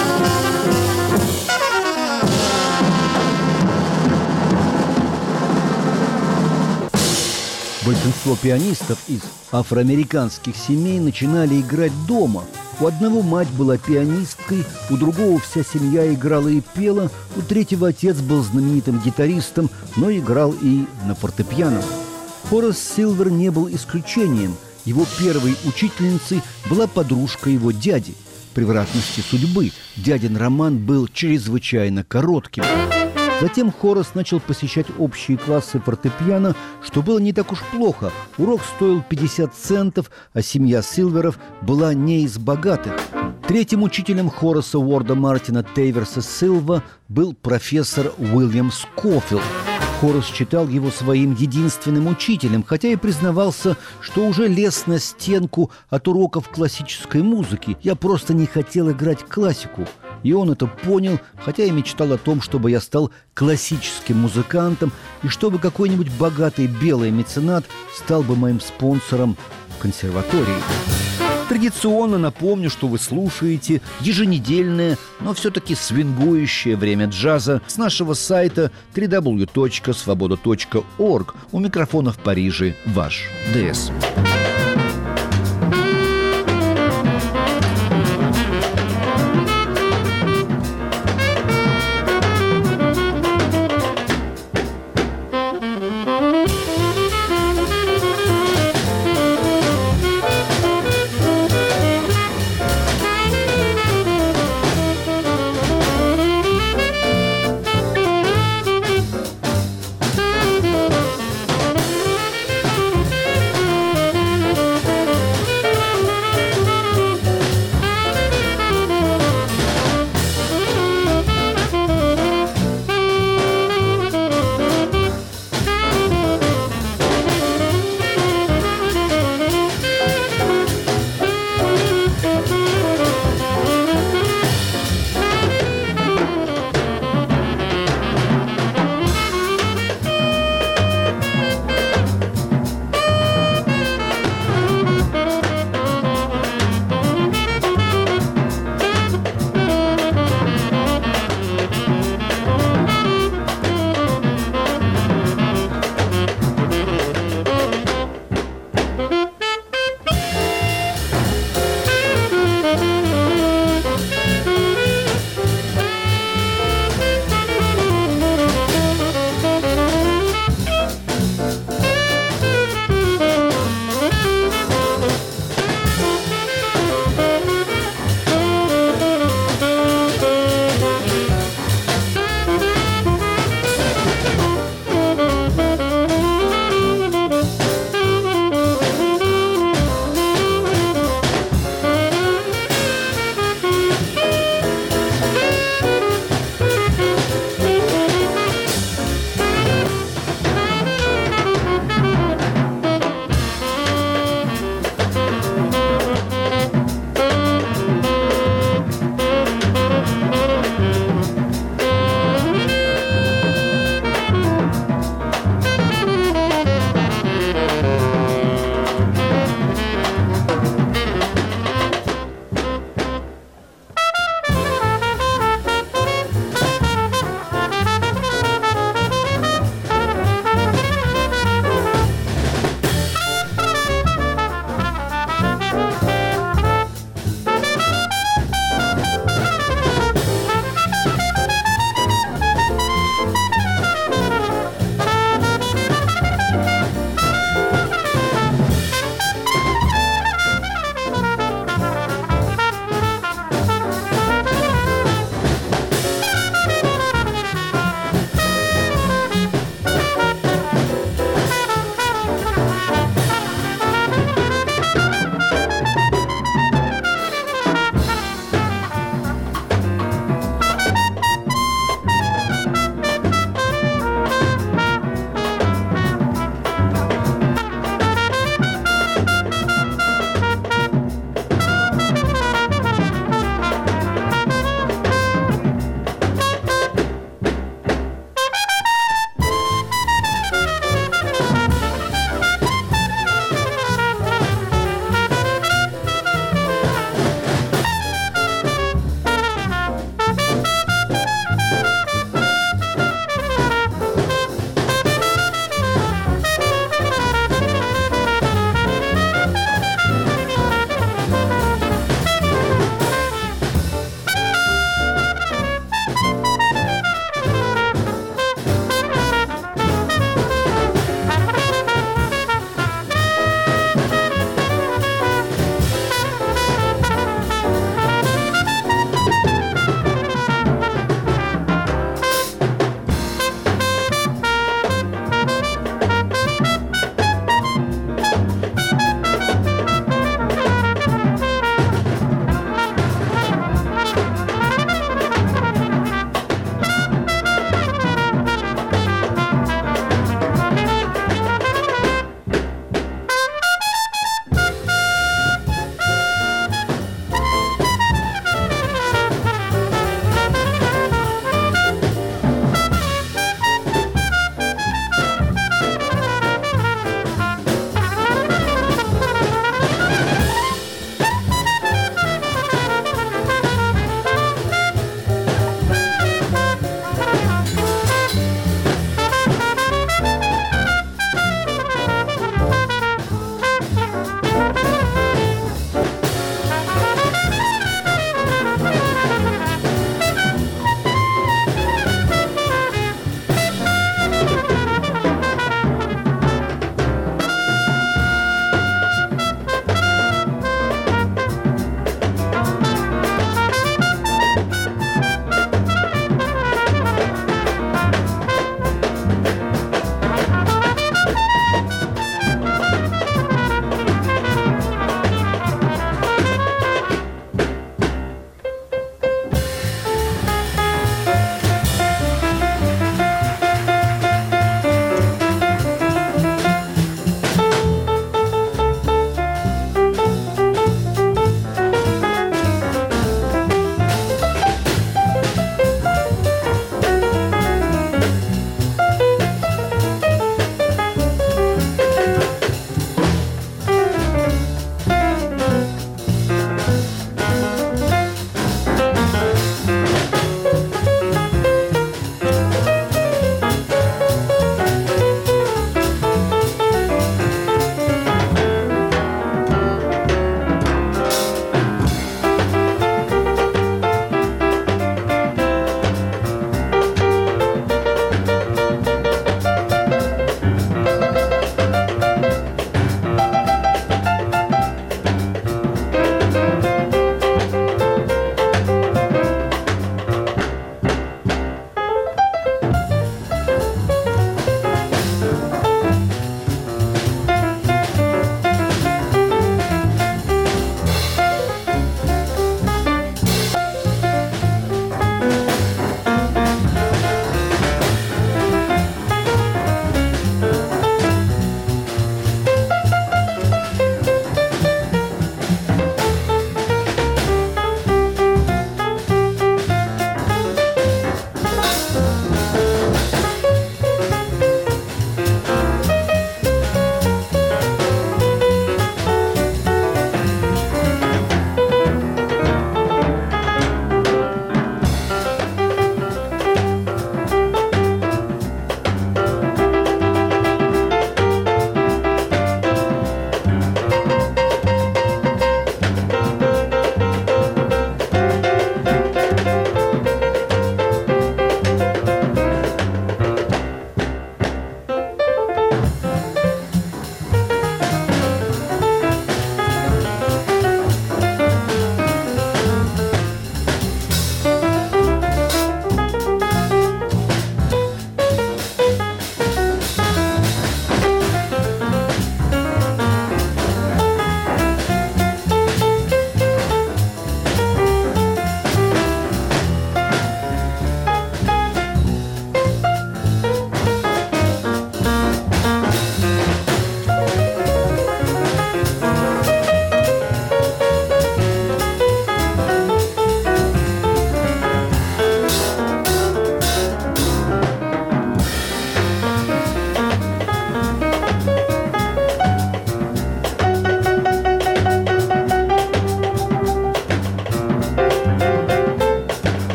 Большинство 7.91 8.37
пианистов 8.37 9.01
из 9.09 9.19
афроамериканских 9.51 10.55
семей 10.55 11.01
начинали 11.01 11.61
играть 11.61 11.91
дома. 12.07 12.45
У 12.79 12.87
одного 12.87 13.21
мать 13.21 13.49
была 13.49 13.79
пианисткой, 13.79 14.65
у 14.91 14.97
другого 14.97 15.41
вся 15.41 15.65
семья 15.65 16.15
играла 16.15 16.47
и 16.47 16.61
пела, 16.61 17.11
у 17.35 17.43
третьего 17.43 17.89
отец 17.89 18.19
был 18.19 18.45
знаменитым 18.45 19.01
гитаристом, 19.01 19.69
но 19.97 20.09
играл 20.13 20.55
и 20.63 20.85
на 21.05 21.17
фортепиано. 21.17 21.83
Хорас 22.49 22.79
Силвер 22.79 23.29
не 23.29 23.51
был 23.51 23.69
исключением. 23.69 24.55
Его 24.85 25.05
первой 25.19 25.57
учительницей 25.65 26.43
была 26.71 26.87
подружка 26.87 27.51
его 27.51 27.73
дяди. 27.73 28.15
Превратности 28.55 29.21
судьбы 29.21 29.73
дядин 29.97 30.37
роман 30.37 30.79
был 30.79 31.09
чрезвычайно 31.09 32.05
коротким. 32.05 32.63
Затем 33.41 33.73
Хорос 33.73 34.15
начал 34.15 34.39
посещать 34.39 34.87
общие 34.99 35.39
классы 35.39 35.81
фортепиано, 35.81 36.55
что 36.83 37.03
было 37.03 37.19
не 37.19 37.33
так 37.33 37.53
уж 37.53 37.61
плохо. 37.73 38.13
Урок 38.37 38.61
стоил 38.77 39.03
50 39.09 39.55
центов, 39.55 40.11
а 40.35 40.43
семья 40.43 40.83
Силверов 40.83 41.39
была 41.63 41.95
не 41.95 42.23
из 42.25 42.37
богатых. 42.37 42.93
Третьим 43.49 43.83
учителем 43.83 44.29
Хораса 44.29 44.79
Уорда 44.79 45.15
Мартина 45.15 45.65
Тейверса 45.65 46.21
Силва 46.21 46.85
был 47.09 47.33
профессор 47.33 48.13
Уильям 48.19 48.71
Скофилд. 48.71 49.43
Хорос 50.01 50.27
считал 50.27 50.69
его 50.69 50.91
своим 50.91 51.35
единственным 51.35 52.09
учителем, 52.09 52.63
хотя 52.63 52.89
и 52.89 52.97
признавался, 52.97 53.77
что 54.01 54.27
уже 54.27 54.49
лез 54.49 54.87
на 54.87 54.99
стенку 54.99 55.71
от 55.89 56.09
уроков 56.09 56.49
классической 56.49 57.23
музыки. 57.23 57.77
Я 57.83 57.97
просто 57.97 58.35
не 58.35 58.47
хотел 58.47 58.91
играть 58.91 59.25
классику. 59.25 59.87
И 60.23 60.33
он 60.33 60.51
это 60.51 60.67
понял, 60.67 61.19
хотя 61.45 61.65
и 61.65 61.71
мечтал 61.71 62.13
о 62.13 62.19
том, 62.19 62.43
чтобы 62.43 62.71
я 62.71 62.81
стал 62.81 63.11
классическим 63.35 64.19
музыкантом 64.19 64.93
и 65.23 65.29
чтобы 65.29 65.59
какой-нибудь 65.59 66.11
богатый 66.19 66.67
белый 66.67 67.11
меценат 67.11 67.65
стал 67.95 68.23
бы 68.23 68.37
моим 68.37 68.61
спонсором 68.61 69.37
консерватории. 69.79 71.01
Традиционно 71.51 72.17
напомню, 72.17 72.71
что 72.71 72.87
вы 72.87 72.99
слушаете 73.01 73.83
еженедельное, 73.99 74.97
но 75.19 75.35
все-таки 75.35 75.75
свингующее 75.75 76.77
время 76.77 77.07
джаза 77.07 77.61
с 77.67 77.77
нашего 77.77 78.15
сайта 78.15 78.71
www.svoboda.org. 78.95 81.35
У 81.51 81.59
микрофона 81.59 82.13
в 82.13 82.19
Париже 82.19 82.77
ваш 82.87 83.25
ДС. 83.53 83.91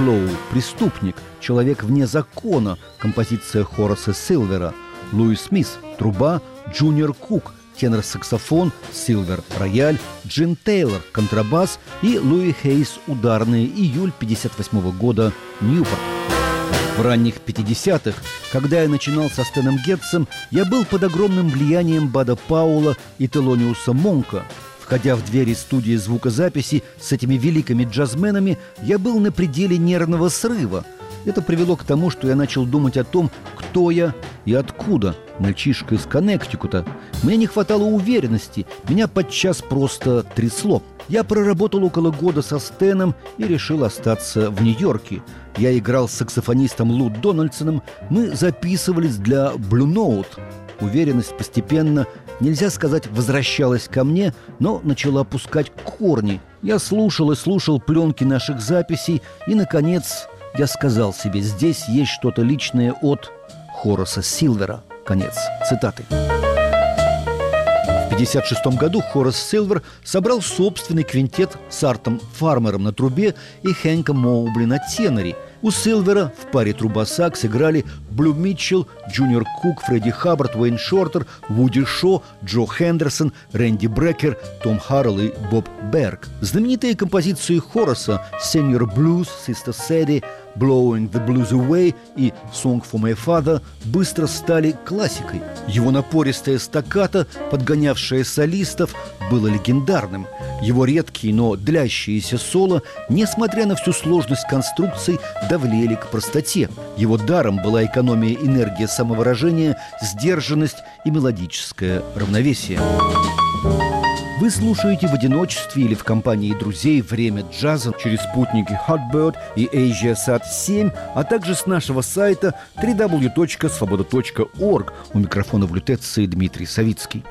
Outlaw– 0.00 0.36
преступник, 0.50 1.16
человек 1.40 1.82
вне 1.82 2.06
закона, 2.06 2.78
композиция 2.98 3.64
Хораса 3.64 4.14
Силвера, 4.14 4.72
Луис 5.12 5.42
Смит– 5.42 5.68
труба, 5.98 6.40
Джуниор 6.72 7.12
Кук– 7.12 7.52
тенор-саксофон, 7.76 8.72
Силвер– 8.92 9.42
рояль, 9.58 9.98
Джин 10.26 10.56
Тейлор– 10.56 11.02
контрабас 11.12 11.78
и 12.02 12.18
Луи 12.18 12.54
Хейс– 12.62 12.98
ударные, 13.06 13.66
июль 13.66 14.12
58 14.18 14.90
года, 14.92 15.32
Ньюпорт. 15.60 16.00
В 16.96 17.02
ранних 17.02 17.36
50-х, 17.46 18.18
когда 18.52 18.82
я 18.82 18.88
начинал 18.88 19.28
со 19.28 19.44
Стэном 19.44 19.78
Гетцем, 19.86 20.28
я 20.50 20.64
был 20.64 20.84
под 20.84 21.04
огромным 21.04 21.48
влиянием 21.48 22.08
Бада 22.08 22.36
Паула 22.36 22.96
и 23.18 23.28
Телониуса 23.28 23.92
Монка. 23.92 24.44
Входя 24.90 25.14
в 25.14 25.24
двери 25.24 25.54
студии 25.54 25.94
звукозаписи 25.94 26.82
с 27.00 27.12
этими 27.12 27.34
великими 27.34 27.84
джазменами, 27.84 28.58
я 28.82 28.98
был 28.98 29.20
на 29.20 29.30
пределе 29.30 29.78
нервного 29.78 30.28
срыва. 30.30 30.84
Это 31.24 31.42
привело 31.42 31.76
к 31.76 31.84
тому, 31.84 32.10
что 32.10 32.26
я 32.26 32.34
начал 32.34 32.66
думать 32.66 32.96
о 32.96 33.04
том, 33.04 33.30
кто 33.54 33.92
я 33.92 34.16
и 34.46 34.52
откуда. 34.52 35.14
Мальчишка 35.38 35.94
из 35.94 36.06
Коннектикута. 36.06 36.84
Мне 37.22 37.36
не 37.36 37.46
хватало 37.46 37.84
уверенности, 37.84 38.66
меня 38.88 39.06
подчас 39.06 39.62
просто 39.62 40.24
трясло. 40.24 40.82
Я 41.08 41.22
проработал 41.22 41.84
около 41.84 42.10
года 42.10 42.42
со 42.42 42.58
Стеном 42.58 43.14
и 43.38 43.44
решил 43.44 43.84
остаться 43.84 44.50
в 44.50 44.60
Нью-Йорке. 44.60 45.22
Я 45.56 45.78
играл 45.78 46.08
с 46.08 46.14
саксофонистом 46.14 46.90
Лу 46.90 47.10
Дональдсоном, 47.10 47.84
мы 48.08 48.34
записывались 48.34 49.18
для 49.18 49.52
Blue 49.52 49.86
Note. 49.86 50.40
Уверенность 50.80 51.36
постепенно, 51.36 52.06
нельзя 52.40 52.70
сказать, 52.70 53.06
возвращалась 53.08 53.88
ко 53.88 54.04
мне, 54.04 54.34
но 54.58 54.80
начала 54.82 55.22
опускать 55.22 55.70
корни. 55.70 56.40
Я 56.62 56.78
слушал 56.78 57.30
и 57.30 57.36
слушал 57.36 57.80
пленки 57.80 58.24
наших 58.24 58.60
записей, 58.60 59.22
и, 59.46 59.54
наконец, 59.54 60.26
я 60.56 60.66
сказал 60.66 61.12
себе, 61.12 61.40
здесь 61.40 61.88
есть 61.88 62.10
что-то 62.10 62.42
личное 62.42 62.92
от 62.92 63.30
Хораса 63.82 64.22
Силвера. 64.22 64.82
Конец 65.04 65.36
цитаты. 65.68 66.04
1956 68.20 68.78
году 68.78 69.00
Хорас 69.00 69.36
Силвер 69.36 69.82
собрал 70.04 70.42
собственный 70.42 71.04
квинтет 71.04 71.56
с 71.70 71.82
Артом 71.82 72.20
Фармером 72.34 72.84
на 72.84 72.92
трубе 72.92 73.34
и 73.62 73.72
Хэнком 73.72 74.18
Моубли 74.18 74.66
на 74.66 74.78
теноре. 74.78 75.36
У 75.62 75.70
Силвера 75.70 76.32
в 76.38 76.50
паре 76.50 76.72
труба-сакс 76.72 77.44
играли 77.44 77.84
Блю 78.10 78.32
Митчелл, 78.32 78.88
Джуниор 79.10 79.44
Кук, 79.60 79.82
Фредди 79.82 80.10
Хаббард, 80.10 80.56
Уэйн 80.56 80.78
Шортер, 80.78 81.26
Вуди 81.50 81.84
Шо, 81.84 82.22
Джо 82.42 82.66
Хендерсон, 82.66 83.34
Рэнди 83.52 83.86
Брекер, 83.86 84.38
Том 84.62 84.78
Харрелл 84.78 85.20
и 85.20 85.32
Боб 85.50 85.68
Берг. 85.92 86.28
Знаменитые 86.40 86.96
композиции 86.96 87.58
Хораса 87.58 88.24
«Señor 88.42 88.90
Blues», 88.94 89.28
«Sister 89.46 89.74
Sadie», 89.74 90.24
«Blowing 90.56 91.08
the 91.10 91.24
Blues 91.24 91.50
Away» 91.50 91.94
и 92.16 92.32
«Song 92.52 92.82
for 92.82 93.00
My 93.00 93.16
Father» 93.16 93.62
быстро 93.84 94.26
стали 94.26 94.74
классикой. 94.84 95.40
Его 95.68 95.90
напористая 95.92 96.58
стаката, 96.58 97.26
подгонявшая 97.50 98.24
солистов, 98.24 98.94
было 99.30 99.46
легендарным. 99.46 100.26
Его 100.60 100.84
редкие, 100.84 101.32
но 101.32 101.54
длящиеся 101.54 102.36
соло, 102.36 102.82
несмотря 103.08 103.64
на 103.64 103.76
всю 103.76 103.92
сложность 103.92 104.46
конструкций, 104.48 105.20
давлели 105.50 105.96
к 105.96 106.06
простоте. 106.06 106.70
Его 106.96 107.18
даром 107.18 107.56
была 107.56 107.84
экономия 107.84 108.34
энергии 108.34 108.86
самовыражения, 108.86 109.76
сдержанность 110.00 110.78
и 111.04 111.10
мелодическое 111.10 112.02
равновесие. 112.14 112.78
Вы 114.40 114.50
слушаете 114.50 115.06
в 115.06 115.12
одиночестве 115.12 115.84
или 115.84 115.94
в 115.94 116.02
компании 116.02 116.54
друзей 116.54 117.02
«Время 117.02 117.44
джаза» 117.52 117.92
через 118.02 118.20
спутники 118.20 118.80
Hotbird 118.88 119.36
и 119.54 119.66
AsiaSat 119.66 120.44
7, 120.50 120.90
а 121.14 121.24
также 121.24 121.54
с 121.54 121.66
нашего 121.66 122.00
сайта 122.00 122.54
www.svoboda.org. 122.82 124.92
У 125.12 125.18
микрофона 125.18 125.66
в 125.66 125.74
лютеции 125.74 126.24
Дмитрий 126.24 126.64
Савицкий. 126.64 127.22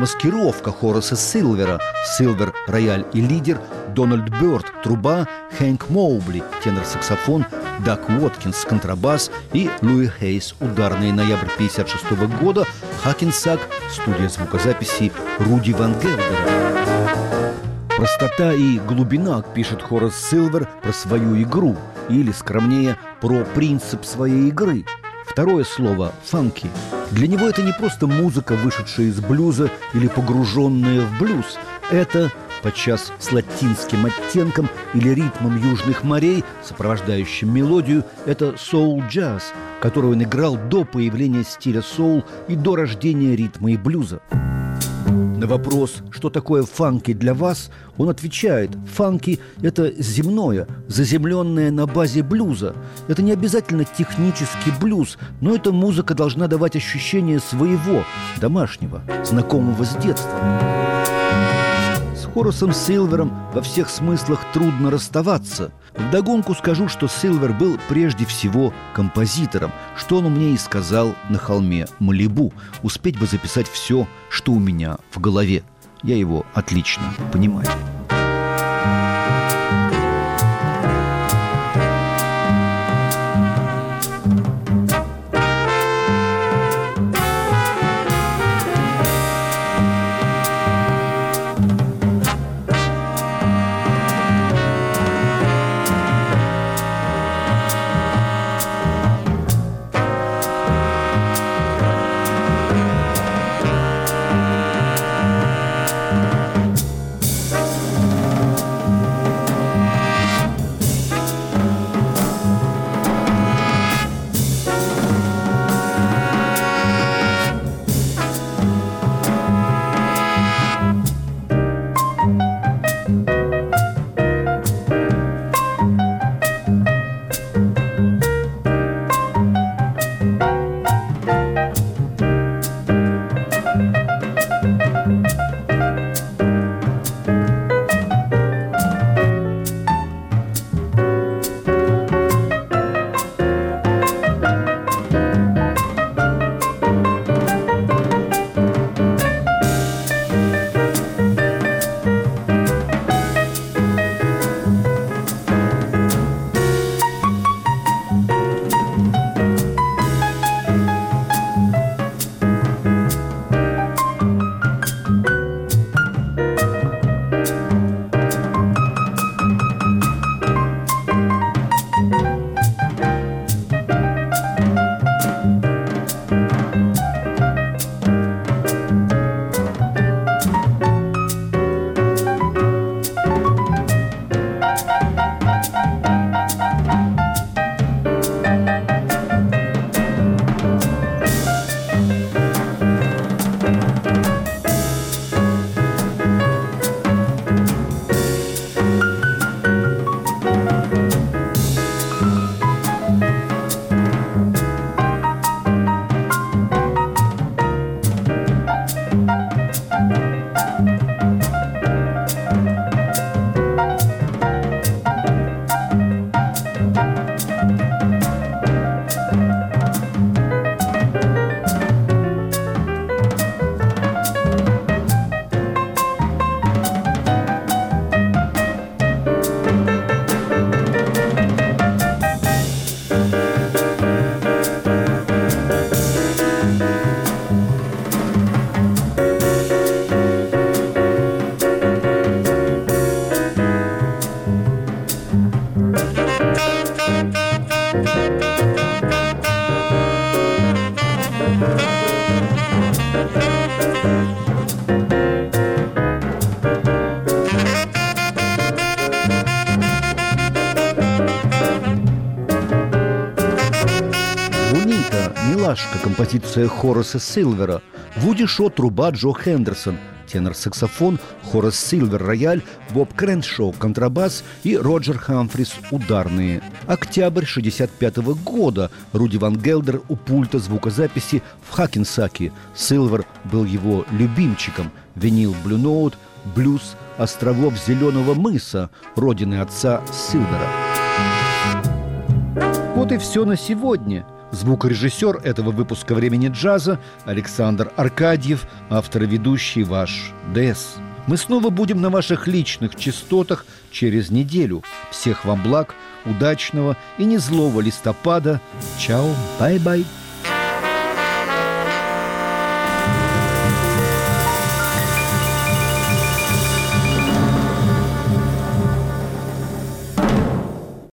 Маскировка 0.00 0.72
Хораса 0.72 1.14
Силвера, 1.14 1.78
Силвер, 2.16 2.54
рояль 2.66 3.04
и 3.12 3.20
лидер, 3.20 3.60
Дональд 3.94 4.30
Бёрд, 4.40 4.64
труба, 4.82 5.28
Хэнк 5.58 5.90
Моубли, 5.90 6.42
тенор-саксофон, 6.64 7.44
Дак 7.84 8.08
Уоткинс, 8.08 8.64
контрабас 8.64 9.30
и 9.52 9.70
Луи 9.82 10.08
Хейс, 10.08 10.54
ударные 10.58 11.12
ноябрь 11.12 11.48
56 11.58 12.12
года, 12.40 12.64
Хакенсак, 13.02 13.60
студия 13.92 14.30
звукозаписи 14.30 15.12
Руди 15.38 15.72
Ван 15.72 15.92
Гелдера. 16.00 16.80
Простота 17.94 18.54
и 18.54 18.78
глубина, 18.78 19.42
пишет 19.42 19.82
Хорас 19.82 20.14
Силвер 20.30 20.66
про 20.82 20.92
свою 20.92 21.40
игру, 21.42 21.76
или, 22.08 22.32
скромнее, 22.32 22.96
про 23.20 23.44
принцип 23.44 24.06
своей 24.06 24.48
игры. 24.48 24.86
Второе 25.26 25.64
слово– 25.64 26.12
фанки. 26.24 26.70
Для 27.10 27.26
него 27.26 27.48
это 27.48 27.62
не 27.62 27.72
просто 27.72 28.06
музыка, 28.06 28.54
вышедшая 28.54 29.06
из 29.06 29.20
блюза 29.20 29.70
или 29.94 30.06
погруженная 30.06 31.00
в 31.00 31.18
блюз. 31.18 31.58
Это 31.90 32.30
подчас 32.62 33.12
с 33.18 33.32
латинским 33.32 34.06
оттенком 34.06 34.68
или 34.94 35.08
ритмом 35.08 35.56
южных 35.60 36.04
морей, 36.04 36.44
сопровождающим 36.62 37.52
мелодию, 37.52 38.04
это 38.26 38.54
соул-джаз, 38.56 39.52
который 39.80 40.12
он 40.12 40.22
играл 40.22 40.56
до 40.56 40.84
появления 40.84 41.42
стиля 41.42 41.82
соул 41.82 42.24
и 42.48 42.54
до 42.54 42.76
рождения 42.76 43.34
ритма 43.34 43.72
и 43.72 43.76
блюза. 43.76 44.20
На 45.40 45.46
вопрос, 45.46 46.02
что 46.10 46.28
такое 46.28 46.64
фанки 46.64 47.14
для 47.14 47.32
вас, 47.32 47.70
он 47.96 48.10
отвечает, 48.10 48.76
фанки– 48.94 49.40
это 49.62 49.90
земное, 49.90 50.68
заземленное 50.86 51.70
на 51.70 51.86
базе 51.86 52.22
блюза. 52.22 52.74
Это 53.08 53.22
не 53.22 53.32
обязательно 53.32 53.86
технический 53.86 54.70
блюз, 54.78 55.16
но 55.40 55.54
эта 55.54 55.72
музыка 55.72 56.12
должна 56.12 56.46
давать 56.46 56.76
ощущение 56.76 57.40
своего, 57.40 58.04
домашнего, 58.38 59.00
знакомого 59.24 59.82
с 59.82 59.96
детства. 59.96 60.30
Хорасом 62.34 62.72
Силвером 62.72 63.32
во 63.52 63.60
всех 63.60 63.90
смыслах 63.90 64.40
трудно 64.52 64.90
расставаться. 64.90 65.72
Вдогонку 65.96 66.54
скажу, 66.54 66.88
что 66.88 67.08
Силвер 67.08 67.52
был 67.52 67.78
прежде 67.88 68.24
всего 68.24 68.72
композитором, 68.94 69.72
что 69.96 70.18
он 70.18 70.30
мне 70.30 70.52
и 70.52 70.58
сказал 70.58 71.14
на 71.28 71.38
холме 71.38 71.86
Малибу. 71.98 72.52
Успеть 72.82 73.18
бы 73.18 73.26
записать 73.26 73.68
все, 73.68 74.06
что 74.28 74.52
у 74.52 74.58
меня 74.58 74.98
в 75.10 75.20
голове. 75.20 75.62
Я 76.02 76.16
его 76.16 76.46
отлично 76.54 77.04
понимаю. 77.32 77.68
Композиция 266.50 266.68
Хораса 266.68 267.20
Силвера, 267.20 267.82
Вуди 268.16 268.46
Шо– 268.46 268.68
труба 268.70 269.10
Джо 269.10 269.32
Хендерсон, 269.32 269.98
тенор-саксофон, 270.26 271.18
Хорас 271.44 271.78
Силвер– 271.78 272.22
рояль, 272.26 272.62
Боб 272.90 273.14
Креншоу– 273.14 273.72
контрабас 273.78 274.42
и 274.64 274.76
Роджер 274.76 275.18
Хамфрис– 275.18 275.74
ударные. 275.90 276.62
Октябрь 276.86 277.44
65 277.44 278.18
-го 278.18 278.34
года. 278.34 278.90
Руди 279.12 279.36
Ван 279.36 279.56
Гелдер 279.56 280.00
у 280.08 280.16
пульта 280.16 280.58
звукозаписи 280.58 281.42
в 281.68 281.72
Хакенсаке. 281.72 282.52
Силвер 282.74 283.24
был 283.44 283.64
его 283.64 284.04
любимчиком. 284.10 284.90
Винил 285.14 285.54
Блю 285.64 285.78
Ноут, 285.78 286.14
блюз 286.56 286.96
островов 287.18 287.74
Зеленого 287.86 288.34
мыса, 288.34 288.90
родины 289.14 289.60
отца 289.60 290.00
Силвера. 290.12 290.68
Вот 292.96 293.12
и 293.12 293.18
все 293.18 293.44
на 293.44 293.56
сегодня– 293.56 294.26
Звукорежиссер 294.52 295.36
этого 295.44 295.70
выпуска 295.70 296.14
«Времени 296.14 296.48
джаза» 296.48 296.98
Александр 297.24 297.92
Аркадьев, 297.96 298.66
автор 298.88 299.22
и 299.22 299.26
ведущий 299.26 299.84
ваш 299.84 300.32
ДС. 300.54 300.96
Мы 301.26 301.36
снова 301.36 301.70
будем 301.70 302.00
на 302.00 302.10
ваших 302.10 302.48
личных 302.48 302.96
частотах 302.96 303.64
через 303.92 304.30
неделю. 304.30 304.82
Всех 305.10 305.44
вам 305.44 305.62
благ, 305.62 305.94
удачного 306.24 306.96
и 307.18 307.24
не 307.24 307.38
злого 307.38 307.80
листопада. 307.80 308.60
Чао, 308.98 309.34
bye-bye. 309.58 310.04